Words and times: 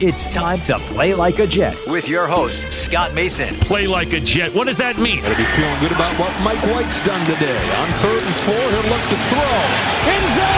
It's 0.00 0.32
time 0.32 0.62
to 0.62 0.78
play 0.78 1.12
like 1.12 1.40
a 1.40 1.46
Jet 1.46 1.76
with 1.88 2.08
your 2.08 2.28
host, 2.28 2.72
Scott 2.72 3.14
Mason. 3.14 3.58
Play 3.58 3.88
like 3.88 4.12
a 4.12 4.20
Jet. 4.20 4.54
What 4.54 4.68
does 4.68 4.76
that 4.76 4.96
mean? 4.96 5.22
Gotta 5.22 5.34
be 5.34 5.44
feeling 5.44 5.80
good 5.80 5.90
about 5.90 6.16
what 6.20 6.30
Mike 6.40 6.62
White's 6.70 7.02
done 7.02 7.26
today. 7.26 7.58
On 7.80 7.88
third 7.98 8.22
and 8.22 8.34
four, 8.46 8.54
he'll 8.54 8.90
look 8.90 9.02
to 9.10 9.16
throw. 9.26 10.12
End 10.12 10.34
zone 10.36 10.57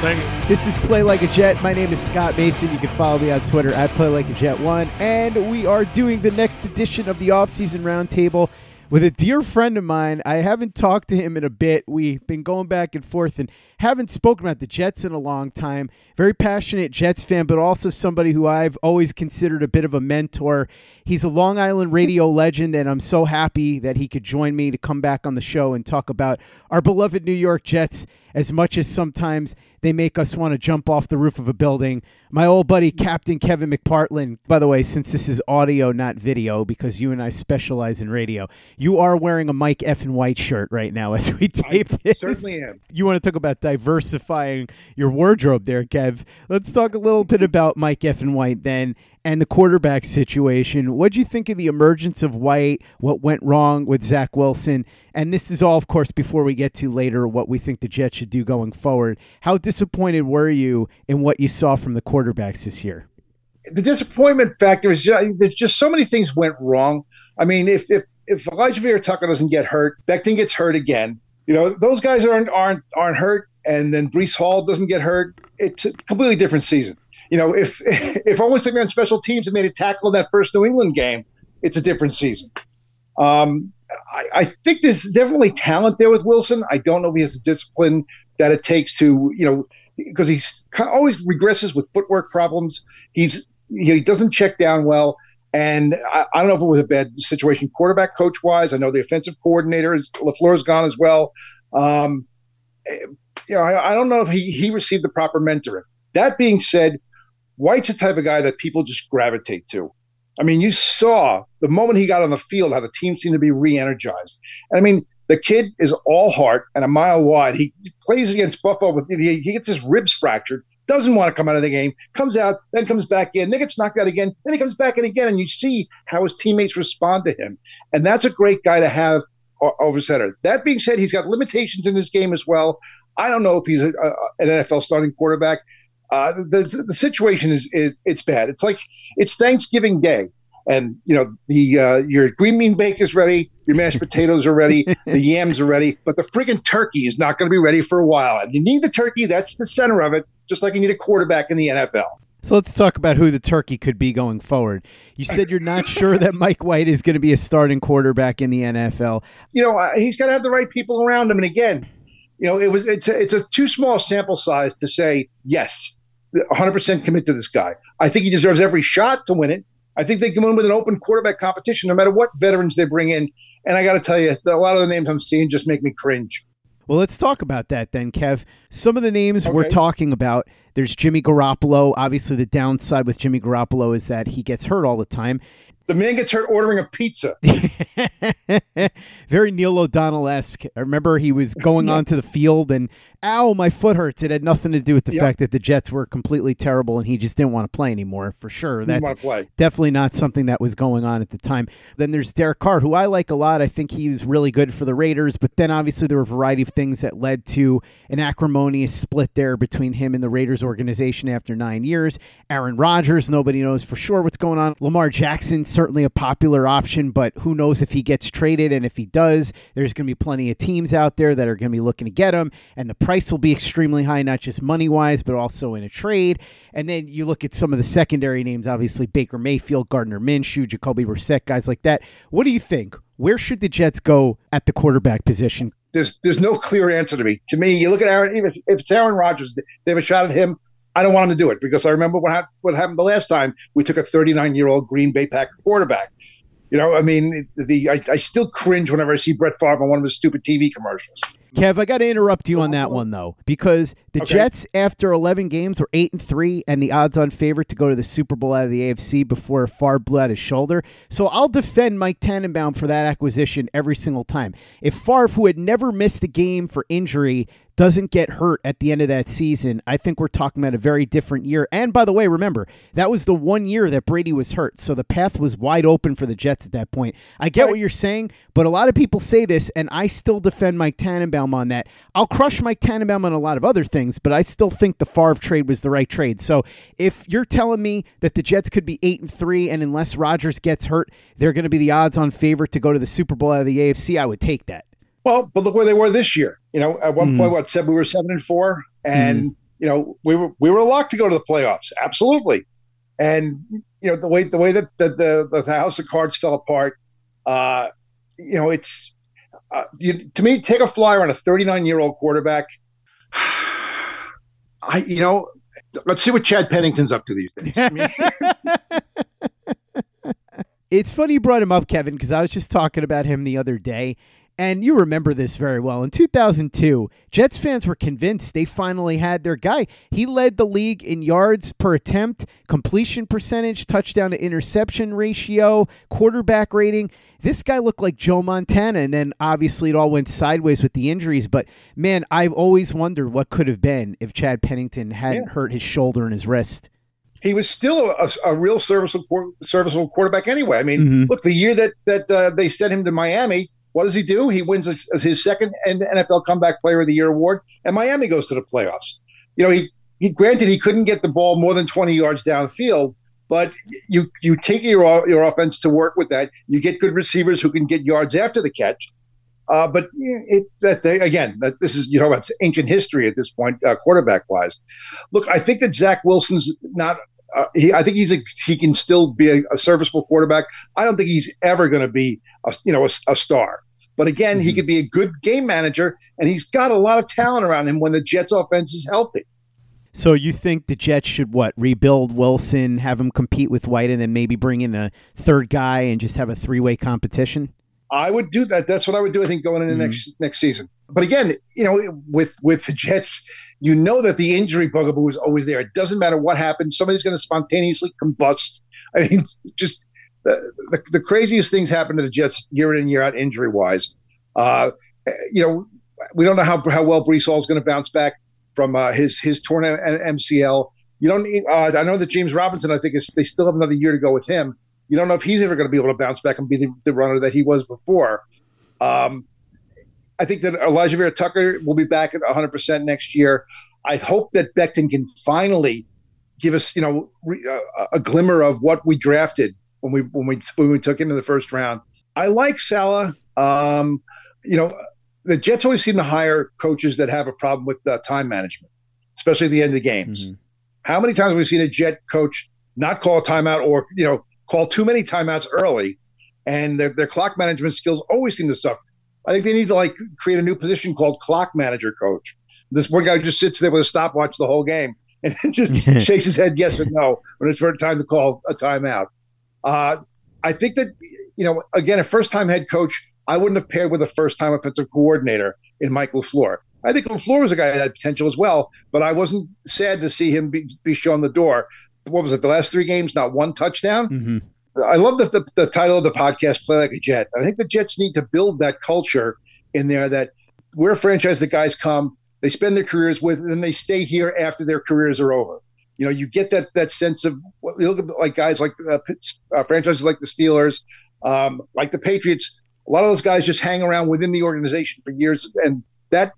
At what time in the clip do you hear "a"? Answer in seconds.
1.22-1.26, 4.28-4.34, 9.04-9.10, 11.44-11.50, 15.12-15.18, 19.62-19.68, 19.94-20.00, 21.22-21.28, 31.48-31.52, 39.48-39.52, 46.94-46.98, 75.84-75.92, 79.64-79.70, 81.76-81.80, 96.80-96.84, 116.84-116.88, 128.24-128.30, 133.82-133.88, 133.88-134.12, 147.98-148.06, 150.90-150.96, 157.32-157.36, 163.08-163.20, 163.32-163.42, 174.46-174.56, 186.78-186.84, 203.30-203.34, 206.22-206.26, 216.02-216.10, 225.84-225.88, 239.98-240.02, 243.96-244.02, 266.22-266.28, 270.74-270.78, 278.66-278.68, 283.32-283.38, 310.80-310.86, 311.28-311.34, 348.10-348.28, 348.46-348.56, 378.32-378.38, 379.50-379.62, 379.72-379.78, 382.66-382.74, 383.04-383.10, 383.28-383.36, 384.98-385.02, 386.90-386.96, 394.94-395.12, 396.48-396.56, 438.12-438.20, 447.48-447.52, 451.80-451.88, 453.38-453.42, 460.58-460.62, 464.00-464.04, 468.68-468.74, 472.20-472.24, 474.22-474.26, 477.72-477.76, 487.12-487.20, 491.12-491.16, 503.06-503.10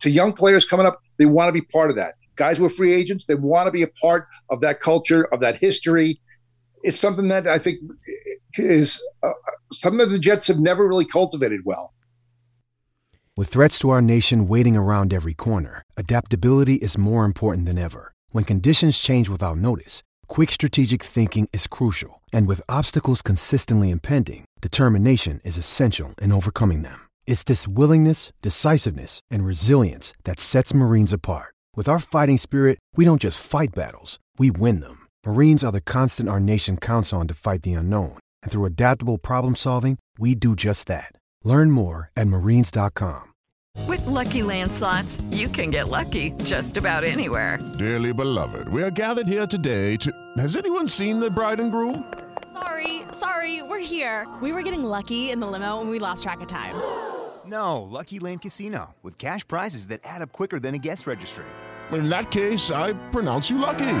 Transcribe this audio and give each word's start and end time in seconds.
to 0.00 0.10
young 0.10 0.32
players 0.32 0.66
coming 0.66 0.84
up, 0.84 1.00
they 1.16 1.24
want 1.24 1.48
to 1.48 1.52
be 1.52 1.62
part 1.62 1.88
of 1.90 1.96
that. 1.96 2.14
Guys 2.36 2.58
who 2.58 2.66
are 2.66 2.70
free 2.70 2.92
agents, 2.92 3.24
they 3.24 3.34
want 3.34 3.66
to 3.66 3.70
be 3.70 3.82
a 3.82 3.88
part 3.88 4.28
of 4.50 4.60
that 4.60 4.80
culture, 4.80 5.24
of 5.32 5.40
that 5.40 5.56
history. 5.56 6.20
It's 6.82 6.98
something 6.98 7.28
that 7.28 7.46
I 7.46 7.58
think 7.58 7.80
is 8.56 9.02
uh, 9.22 9.32
something 9.72 9.98
that 9.98 10.06
the 10.06 10.18
Jets 10.18 10.48
have 10.48 10.58
never 10.58 10.86
really 10.86 11.06
cultivated 11.06 11.60
well. 11.64 11.92
With 13.36 13.48
threats 13.48 13.78
to 13.80 13.90
our 13.90 14.00
nation 14.00 14.48
waiting 14.48 14.76
around 14.76 15.12
every 15.12 15.34
corner, 15.34 15.82
adaptability 15.96 16.76
is 16.76 16.96
more 16.96 17.24
important 17.24 17.66
than 17.66 17.76
ever. 17.76 18.12
When 18.30 18.44
conditions 18.44 18.98
change 18.98 19.28
without 19.28 19.58
notice, 19.58 20.02
quick 20.26 20.50
strategic 20.50 21.02
thinking 21.02 21.48
is 21.52 21.66
crucial. 21.66 22.22
And 22.32 22.46
with 22.46 22.62
obstacles 22.68 23.20
consistently 23.20 23.90
impending, 23.90 24.46
determination 24.62 25.40
is 25.44 25.58
essential 25.58 26.14
in 26.22 26.32
overcoming 26.32 26.82
them. 26.82 26.98
It's 27.26 27.42
this 27.42 27.68
willingness, 27.68 28.32
decisiveness, 28.40 29.20
and 29.30 29.44
resilience 29.44 30.14
that 30.24 30.40
sets 30.40 30.72
Marines 30.72 31.12
apart. 31.12 31.54
With 31.74 31.88
our 31.88 31.98
fighting 31.98 32.38
spirit, 32.38 32.78
we 32.94 33.04
don't 33.04 33.20
just 33.20 33.44
fight 33.44 33.74
battles, 33.74 34.18
we 34.38 34.50
win 34.50 34.80
them. 34.80 35.05
Marines 35.26 35.64
are 35.64 35.72
the 35.72 35.80
constant 35.80 36.28
our 36.28 36.38
nation 36.38 36.76
counts 36.76 37.12
on 37.12 37.26
to 37.26 37.34
fight 37.34 37.62
the 37.62 37.72
unknown. 37.72 38.16
And 38.44 38.52
through 38.52 38.64
adaptable 38.64 39.18
problem 39.18 39.56
solving, 39.56 39.98
we 40.18 40.36
do 40.36 40.54
just 40.54 40.86
that. 40.86 41.10
Learn 41.42 41.72
more 41.72 42.12
at 42.16 42.28
marines.com. 42.28 43.32
With 43.88 44.06
lucky 44.06 44.42
landslots, 44.42 45.20
you 45.34 45.48
can 45.48 45.72
get 45.72 45.88
lucky 45.88 46.30
just 46.44 46.76
about 46.76 47.02
anywhere. 47.02 47.58
Dearly 47.76 48.12
beloved, 48.12 48.68
we 48.68 48.84
are 48.84 48.90
gathered 48.90 49.26
here 49.26 49.48
today 49.48 49.96
to. 49.96 50.12
Has 50.38 50.56
anyone 50.56 50.86
seen 50.86 51.18
the 51.18 51.28
bride 51.28 51.58
and 51.58 51.72
groom? 51.72 52.04
Sorry, 52.52 53.02
sorry, 53.10 53.62
we're 53.62 53.80
here. 53.80 54.28
We 54.40 54.52
were 54.52 54.62
getting 54.62 54.84
lucky 54.84 55.30
in 55.32 55.40
the 55.40 55.48
limo 55.48 55.80
and 55.80 55.90
we 55.90 55.98
lost 55.98 56.22
track 56.22 56.40
of 56.40 56.46
time. 56.46 56.76
No, 57.44 57.82
Lucky 57.82 58.20
Land 58.20 58.42
Casino, 58.42 58.94
with 59.02 59.18
cash 59.18 59.46
prizes 59.46 59.88
that 59.88 60.00
add 60.04 60.22
up 60.22 60.30
quicker 60.30 60.60
than 60.60 60.76
a 60.76 60.78
guest 60.78 61.04
registry. 61.04 61.46
In 61.90 62.08
that 62.10 62.30
case, 62.30 62.70
I 62.70 62.92
pronounce 63.10 63.50
you 63.50 63.58
lucky. 63.58 64.00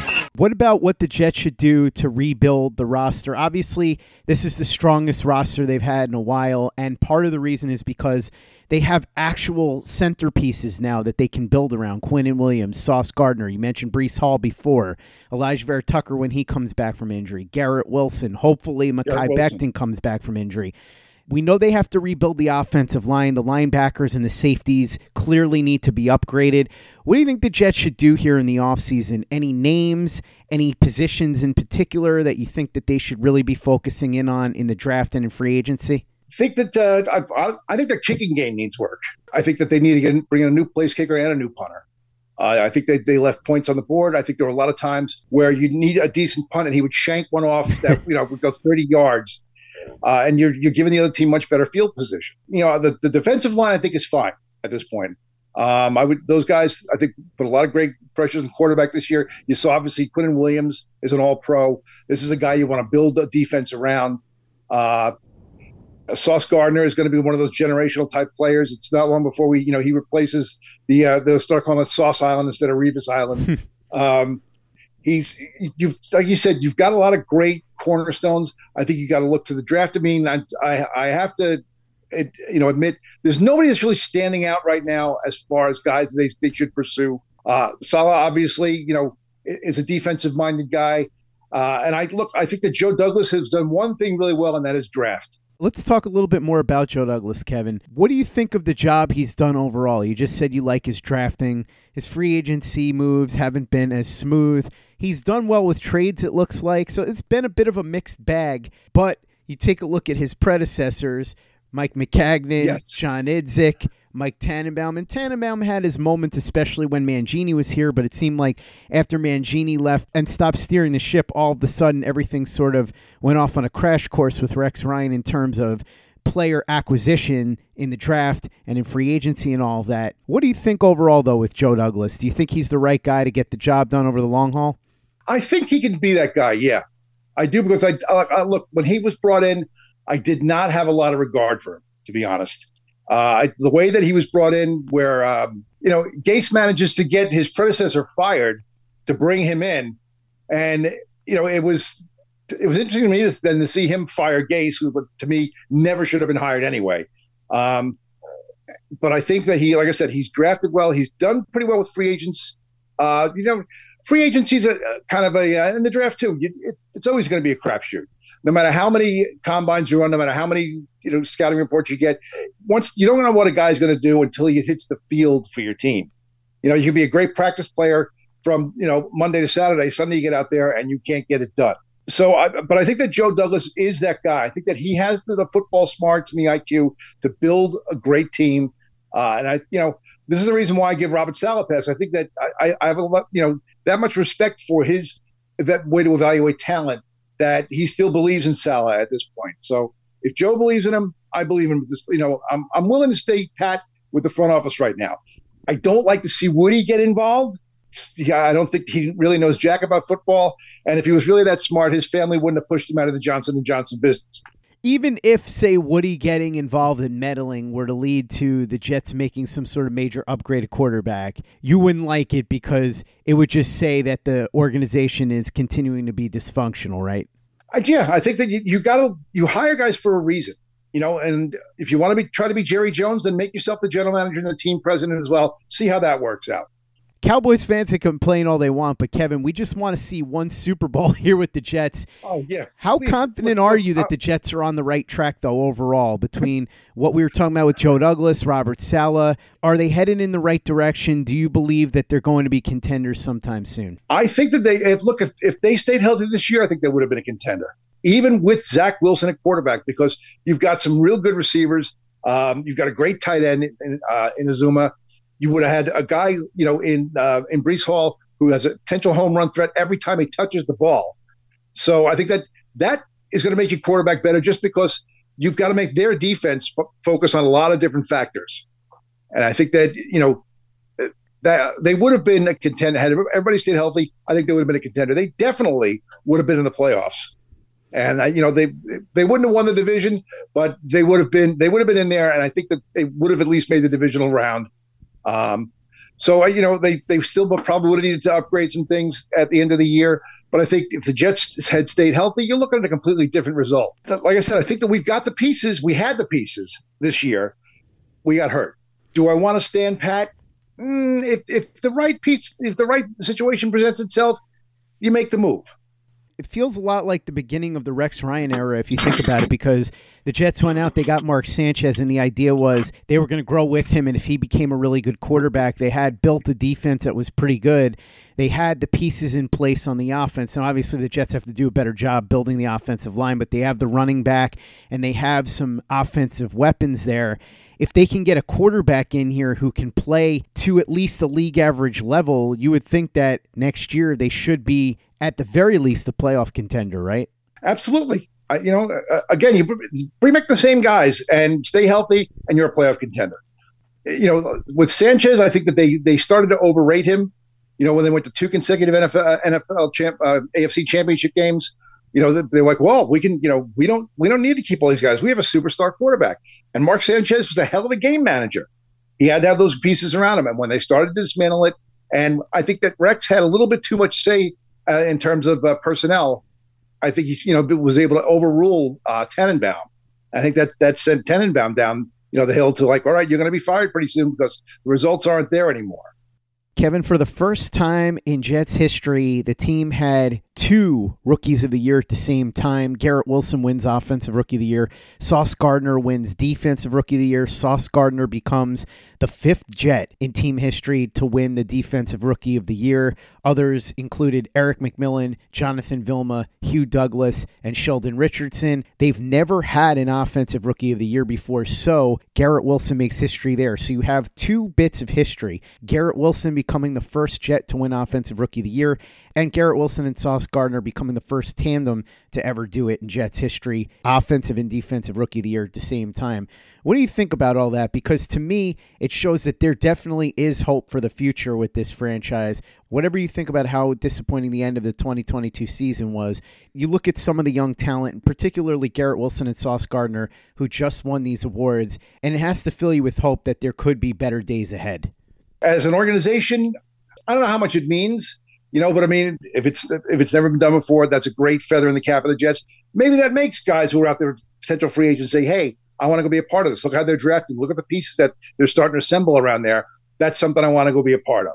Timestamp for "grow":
323.45-323.63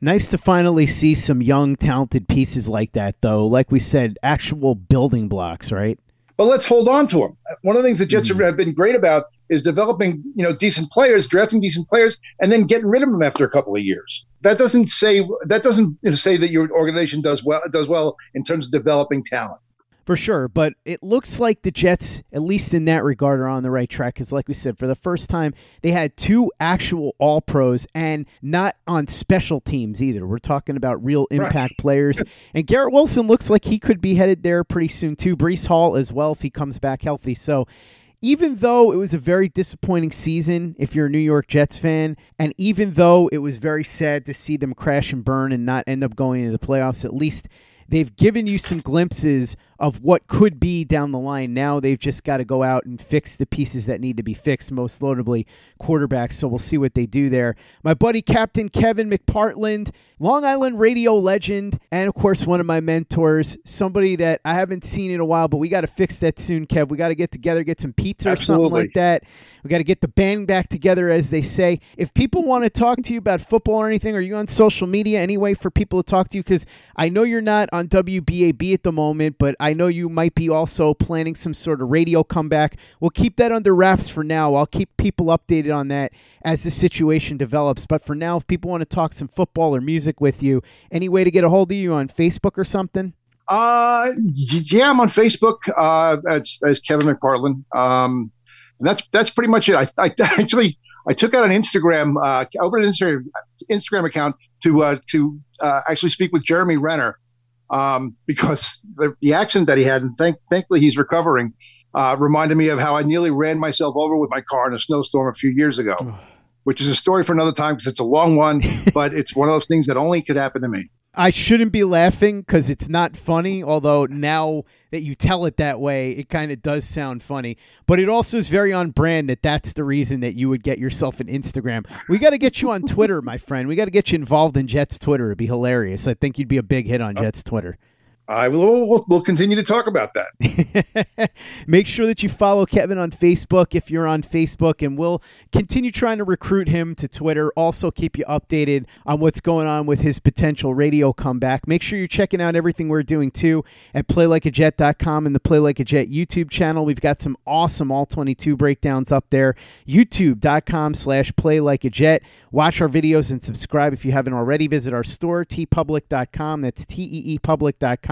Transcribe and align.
Nice 0.00 0.26
to 0.28 0.38
finally 0.38 0.86
see 0.86 1.14
some 1.14 1.40
young, 1.40 1.76
talented 1.76 2.28
pieces 2.28 2.68
like 2.68 2.92
that, 2.92 3.20
though. 3.20 3.46
Like 3.46 3.70
we 3.70 3.78
said, 3.78 4.18
actual 4.24 4.74
building 4.74 5.28
blocks, 5.28 5.70
right? 5.70 5.98
But 6.36 6.46
let's 6.46 6.66
hold 6.66 6.88
on 6.88 7.06
to 7.08 7.18
them. 7.20 7.36
One 7.62 7.76
of 7.76 7.82
the 7.82 7.88
things 7.88 8.00
the 8.00 8.06
Jets 8.06 8.28
mm-hmm. 8.28 8.42
have 8.42 8.56
been 8.56 8.72
great 8.72 8.96
about 8.96 9.26
is 9.52 9.62
developing, 9.62 10.22
you 10.34 10.42
know, 10.42 10.52
decent 10.52 10.90
players, 10.90 11.26
drafting 11.26 11.60
decent 11.60 11.88
players, 11.88 12.16
and 12.40 12.50
then 12.50 12.64
getting 12.64 12.86
rid 12.86 13.02
of 13.02 13.10
them 13.10 13.22
after 13.22 13.44
a 13.44 13.50
couple 13.50 13.76
of 13.76 13.82
years. 13.82 14.24
That 14.40 14.58
doesn't 14.58 14.88
say 14.88 15.26
that 15.42 15.62
doesn't 15.62 15.98
say 16.16 16.36
that 16.38 16.50
your 16.50 16.70
organization 16.72 17.20
does 17.20 17.44
well 17.44 17.62
does 17.70 17.86
well 17.86 18.16
in 18.34 18.42
terms 18.42 18.66
of 18.66 18.72
developing 18.72 19.22
talent 19.22 19.60
for 20.04 20.16
sure. 20.16 20.48
But 20.48 20.74
it 20.84 21.02
looks 21.02 21.38
like 21.38 21.62
the 21.62 21.70
Jets, 21.70 22.22
at 22.32 22.42
least 22.42 22.74
in 22.74 22.84
that 22.86 23.04
regard, 23.04 23.40
are 23.40 23.48
on 23.48 23.62
the 23.62 23.70
right 23.70 23.88
track. 23.88 24.14
Because, 24.14 24.32
like 24.32 24.48
we 24.48 24.54
said, 24.54 24.78
for 24.78 24.86
the 24.86 24.94
first 24.94 25.30
time, 25.30 25.54
they 25.82 25.90
had 25.90 26.16
two 26.16 26.50
actual 26.60 27.14
All 27.18 27.40
Pros 27.40 27.86
and 27.94 28.26
not 28.40 28.76
on 28.86 29.06
special 29.06 29.60
teams 29.60 30.02
either. 30.02 30.26
We're 30.26 30.38
talking 30.38 30.76
about 30.76 31.04
real 31.04 31.26
impact 31.30 31.54
right. 31.54 31.70
players. 31.78 32.22
And 32.54 32.66
Garrett 32.66 32.92
Wilson 32.92 33.26
looks 33.26 33.50
like 33.50 33.64
he 33.64 33.78
could 33.78 34.00
be 34.00 34.14
headed 34.14 34.42
there 34.42 34.64
pretty 34.64 34.88
soon, 34.88 35.16
too. 35.16 35.36
Breece 35.36 35.66
Hall 35.66 35.96
as 35.96 36.12
well, 36.12 36.32
if 36.32 36.42
he 36.42 36.50
comes 36.50 36.78
back 36.78 37.02
healthy. 37.02 37.34
So, 37.34 37.66
even 38.22 38.56
though 38.56 38.92
it 38.92 38.96
was 38.96 39.12
a 39.12 39.18
very 39.18 39.48
disappointing 39.48 40.12
season 40.12 40.76
if 40.78 40.94
you're 40.94 41.06
a 41.06 41.10
New 41.10 41.18
York 41.18 41.48
Jets 41.48 41.76
fan, 41.76 42.16
and 42.38 42.54
even 42.56 42.92
though 42.92 43.28
it 43.32 43.38
was 43.38 43.56
very 43.56 43.84
sad 43.84 44.24
to 44.26 44.32
see 44.32 44.56
them 44.56 44.72
crash 44.74 45.12
and 45.12 45.24
burn 45.24 45.52
and 45.52 45.66
not 45.66 45.84
end 45.88 46.04
up 46.04 46.14
going 46.14 46.44
into 46.44 46.56
the 46.56 46.64
playoffs, 46.64 47.04
at 47.04 47.12
least 47.12 47.48
they've 47.92 48.16
given 48.16 48.46
you 48.46 48.56
some 48.56 48.80
glimpses 48.80 49.54
of 49.78 50.00
what 50.00 50.26
could 50.28 50.60
be 50.60 50.84
down 50.84 51.10
the 51.10 51.18
line. 51.18 51.52
Now 51.52 51.80
they've 51.80 51.98
just 51.98 52.22
got 52.22 52.36
to 52.36 52.44
go 52.44 52.62
out 52.62 52.84
and 52.86 53.00
fix 53.00 53.34
the 53.34 53.46
pieces 53.46 53.86
that 53.86 54.00
need 54.00 54.16
to 54.16 54.22
be 54.22 54.32
fixed, 54.32 54.70
most 54.70 55.02
notably 55.02 55.44
quarterbacks. 55.80 56.34
So 56.34 56.46
we'll 56.46 56.60
see 56.60 56.78
what 56.78 56.94
they 56.94 57.04
do 57.04 57.28
there. 57.28 57.56
My 57.82 57.92
buddy 57.92 58.22
Captain 58.22 58.68
Kevin 58.68 59.10
McPartland, 59.10 59.90
Long 60.20 60.44
Island 60.44 60.78
radio 60.78 61.16
legend, 61.16 61.80
and 61.90 62.08
of 62.08 62.14
course 62.14 62.46
one 62.46 62.60
of 62.60 62.66
my 62.66 62.78
mentors, 62.78 63.58
somebody 63.64 64.14
that 64.16 64.40
I 64.44 64.54
haven't 64.54 64.84
seen 64.84 65.10
in 65.10 65.18
a 65.18 65.24
while, 65.24 65.48
but 65.48 65.56
we 65.56 65.68
got 65.68 65.80
to 65.80 65.88
fix 65.88 66.20
that 66.20 66.38
soon, 66.38 66.64
Kev. 66.64 66.88
We 66.88 66.96
got 66.96 67.08
to 67.08 67.16
get 67.16 67.32
together, 67.32 67.64
get 67.64 67.80
some 67.80 67.92
pizza 67.92 68.30
Absolutely. 68.30 68.66
or 68.66 68.66
something 68.66 68.82
like 68.84 68.94
that. 68.94 69.24
We 69.64 69.70
got 69.70 69.78
to 69.78 69.84
get 69.84 70.00
the 70.00 70.08
band 70.08 70.46
back 70.46 70.68
together, 70.68 71.10
as 71.10 71.30
they 71.30 71.42
say. 71.42 71.80
If 71.96 72.14
people 72.14 72.44
want 72.44 72.62
to 72.64 72.70
talk 72.70 73.02
to 73.02 73.12
you 73.12 73.18
about 73.18 73.40
football 73.40 73.76
or 73.76 73.88
anything, 73.88 74.14
are 74.14 74.20
you 74.20 74.36
on 74.36 74.46
social 74.46 74.86
media 74.86 75.20
anyway 75.20 75.54
for 75.54 75.70
people 75.70 76.02
to 76.02 76.08
talk 76.08 76.28
to 76.30 76.38
you? 76.38 76.42
Because 76.44 76.66
I 76.94 77.08
know 77.08 77.24
you're 77.24 77.40
not 77.40 77.68
on 77.72 77.81
WBAB 77.88 78.74
at 78.74 78.82
the 78.82 78.92
moment, 78.92 79.36
but 79.38 79.54
I 79.60 79.72
know 79.74 79.86
you 79.86 80.08
might 80.08 80.34
be 80.34 80.48
also 80.48 80.94
planning 80.94 81.34
some 81.34 81.54
sort 81.54 81.80
of 81.80 81.90
radio 81.90 82.22
comeback. 82.22 82.76
We'll 83.00 83.10
keep 83.10 83.36
that 83.36 83.52
under 83.52 83.74
wraps 83.74 84.08
for 84.08 84.22
now. 84.24 84.54
I'll 84.54 84.66
keep 84.66 84.96
people 84.96 85.26
updated 85.26 85.74
on 85.74 85.88
that 85.88 86.12
as 86.44 86.62
the 86.62 86.70
situation 86.70 87.36
develops. 87.36 87.86
But 87.86 88.02
for 88.02 88.14
now, 88.14 88.36
if 88.36 88.46
people 88.46 88.70
want 88.70 88.82
to 88.82 88.86
talk 88.86 89.12
some 89.12 89.28
football 89.28 89.74
or 89.74 89.80
music 89.80 90.20
with 90.20 90.42
you, 90.42 90.62
any 90.90 91.08
way 91.08 91.24
to 91.24 91.30
get 91.30 91.44
a 91.44 91.48
hold 91.48 91.70
of 91.70 91.76
you 91.76 91.94
on 91.94 92.08
Facebook 92.08 92.58
or 92.58 92.64
something? 92.64 93.14
Uh, 93.48 94.12
yeah, 94.16 94.90
I'm 94.90 95.00
on 95.00 95.08
Facebook 95.08 95.58
uh, 95.76 96.16
as, 96.28 96.58
as 96.66 96.80
Kevin 96.80 97.06
McPartland. 97.06 97.64
Um, 97.76 98.30
and 98.82 98.88
that's 98.88 99.06
that's 99.12 99.30
pretty 99.30 99.50
much 99.50 99.68
it. 99.68 99.76
I, 99.76 99.86
I 99.96 100.14
actually 100.20 100.78
I 101.06 101.12
took 101.12 101.34
out 101.34 101.44
an 101.44 101.50
Instagram 101.50 102.16
uh, 102.22 102.44
opened 102.60 102.84
an 102.84 102.90
Instagram 102.90 103.24
Instagram 103.70 104.06
account 104.06 104.36
to 104.62 104.82
uh, 104.82 104.98
to 105.08 105.38
uh, 105.60 105.80
actually 105.88 106.10
speak 106.10 106.32
with 106.32 106.44
Jeremy 106.44 106.76
Renner 106.76 107.18
um, 107.72 108.14
because 108.26 108.78
the, 108.96 109.14
the, 109.20 109.32
accident 109.32 109.66
that 109.66 109.78
he 109.78 109.84
had, 109.84 110.02
and 110.02 110.16
thank, 110.18 110.36
thankfully 110.50 110.78
he's 110.78 110.98
recovering, 110.98 111.54
uh, 111.94 112.16
reminded 112.18 112.56
me 112.56 112.68
of 112.68 112.78
how 112.78 112.94
I 112.94 113.02
nearly 113.02 113.30
ran 113.30 113.58
myself 113.58 113.94
over 113.96 114.16
with 114.16 114.30
my 114.30 114.42
car 114.42 114.68
in 114.68 114.74
a 114.74 114.78
snowstorm 114.78 115.28
a 115.28 115.34
few 115.34 115.50
years 115.50 115.78
ago, 115.78 115.96
which 116.64 116.80
is 116.82 116.88
a 116.88 116.94
story 116.94 117.24
for 117.24 117.32
another 117.32 117.52
time 117.52 117.74
because 117.74 117.86
it's 117.86 118.00
a 118.00 118.04
long 118.04 118.36
one, 118.36 118.60
but 118.94 119.14
it's 119.14 119.34
one 119.34 119.48
of 119.48 119.54
those 119.54 119.66
things 119.66 119.86
that 119.86 119.96
only 119.96 120.22
could 120.22 120.36
happen 120.36 120.62
to 120.62 120.68
me. 120.68 120.90
I 121.14 121.28
shouldn't 121.28 121.72
be 121.72 121.84
laughing 121.84 122.40
because 122.40 122.70
it's 122.70 122.88
not 122.88 123.16
funny. 123.16 123.62
Although 123.62 124.06
now 124.06 124.64
that 124.90 125.02
you 125.02 125.14
tell 125.14 125.44
it 125.44 125.58
that 125.58 125.78
way, 125.78 126.12
it 126.12 126.30
kind 126.30 126.50
of 126.50 126.62
does 126.62 126.86
sound 126.86 127.22
funny. 127.22 127.58
But 127.86 128.00
it 128.00 128.08
also 128.08 128.38
is 128.38 128.48
very 128.48 128.72
on 128.72 128.90
brand 128.90 129.28
that 129.28 129.42
that's 129.42 129.74
the 129.74 129.84
reason 129.84 130.20
that 130.20 130.34
you 130.34 130.48
would 130.48 130.62
get 130.62 130.78
yourself 130.78 131.20
an 131.20 131.26
Instagram. 131.26 131.86
We 132.08 132.18
got 132.18 132.30
to 132.30 132.38
get 132.38 132.62
you 132.62 132.70
on 132.70 132.82
Twitter, 132.82 133.20
my 133.20 133.36
friend. 133.36 133.68
We 133.68 133.76
got 133.76 133.84
to 133.86 133.90
get 133.90 134.10
you 134.10 134.16
involved 134.16 134.56
in 134.56 134.66
Jets 134.66 134.98
Twitter. 134.98 135.26
It'd 135.26 135.38
be 135.38 135.46
hilarious. 135.46 136.08
I 136.08 136.14
think 136.14 136.38
you'd 136.38 136.48
be 136.48 136.56
a 136.56 136.62
big 136.62 136.86
hit 136.86 137.02
on 137.02 137.14
Jets 137.14 137.42
Twitter. 137.42 137.76
I 138.28 138.48
will. 138.48 139.02
We'll, 139.08 139.20
continue 139.20 139.56
to 139.56 139.64
talk 139.64 139.88
about 139.88 140.14
that. 140.14 141.30
Make 141.66 141.86
sure 141.86 142.06
that 142.06 142.22
you 142.22 142.28
follow 142.28 142.64
Kevin 142.64 142.96
on 142.96 143.10
Facebook 143.10 143.74
if 143.74 143.90
you're 143.90 144.06
on 144.06 144.22
Facebook, 144.22 144.84
and 144.84 144.96
we'll 144.96 145.22
continue 145.50 145.90
trying 145.90 146.18
to 146.18 146.24
recruit 146.24 146.68
him 146.68 146.94
to 146.96 147.08
Twitter. 147.08 147.50
Also, 147.56 147.90
keep 147.90 148.16
you 148.16 148.24
updated 148.26 148.86
on 149.06 149.18
what's 149.18 149.40
going 149.40 149.66
on 149.66 149.86
with 149.86 150.00
his 150.00 150.20
potential 150.20 150.72
radio 150.72 151.12
comeback. 151.12 151.66
Make 151.66 151.82
sure 151.82 151.98
you're 151.98 152.06
checking 152.06 152.40
out 152.40 152.54
everything 152.54 152.88
we're 152.88 153.02
doing 153.02 153.30
too 153.30 153.64
at 153.92 154.06
PlayLikeAJet.com 154.06 155.26
and 155.26 155.34
the 155.34 155.40
Play 155.40 155.58
Like 155.58 155.80
a 155.80 155.84
Jet 155.84 156.08
YouTube 156.08 156.48
channel. 156.48 156.84
We've 156.84 157.00
got 157.00 157.20
some 157.20 157.36
awesome 157.44 157.90
All 157.90 158.06
22 158.06 158.56
breakdowns 158.56 159.10
up 159.10 159.30
there. 159.30 159.56
YouTube.com/slash 159.88 161.34
Play 161.36 161.60
Like 161.60 161.84
a 161.84 161.90
Jet. 161.90 162.22
Watch 162.52 162.80
our 162.80 162.88
videos 162.88 163.32
and 163.32 163.42
subscribe 163.42 163.92
if 163.92 164.04
you 164.04 164.12
haven't 164.12 164.34
already. 164.34 164.68
Visit 164.68 164.94
our 164.94 165.04
store 165.04 165.44
teepublic.com. 165.44 166.60
That's 166.60 166.84
T 166.84 167.02
E 167.02 167.22
E 167.32 167.38
public.com 167.38 168.11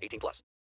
18 0.01 0.19
plus. 0.19 0.43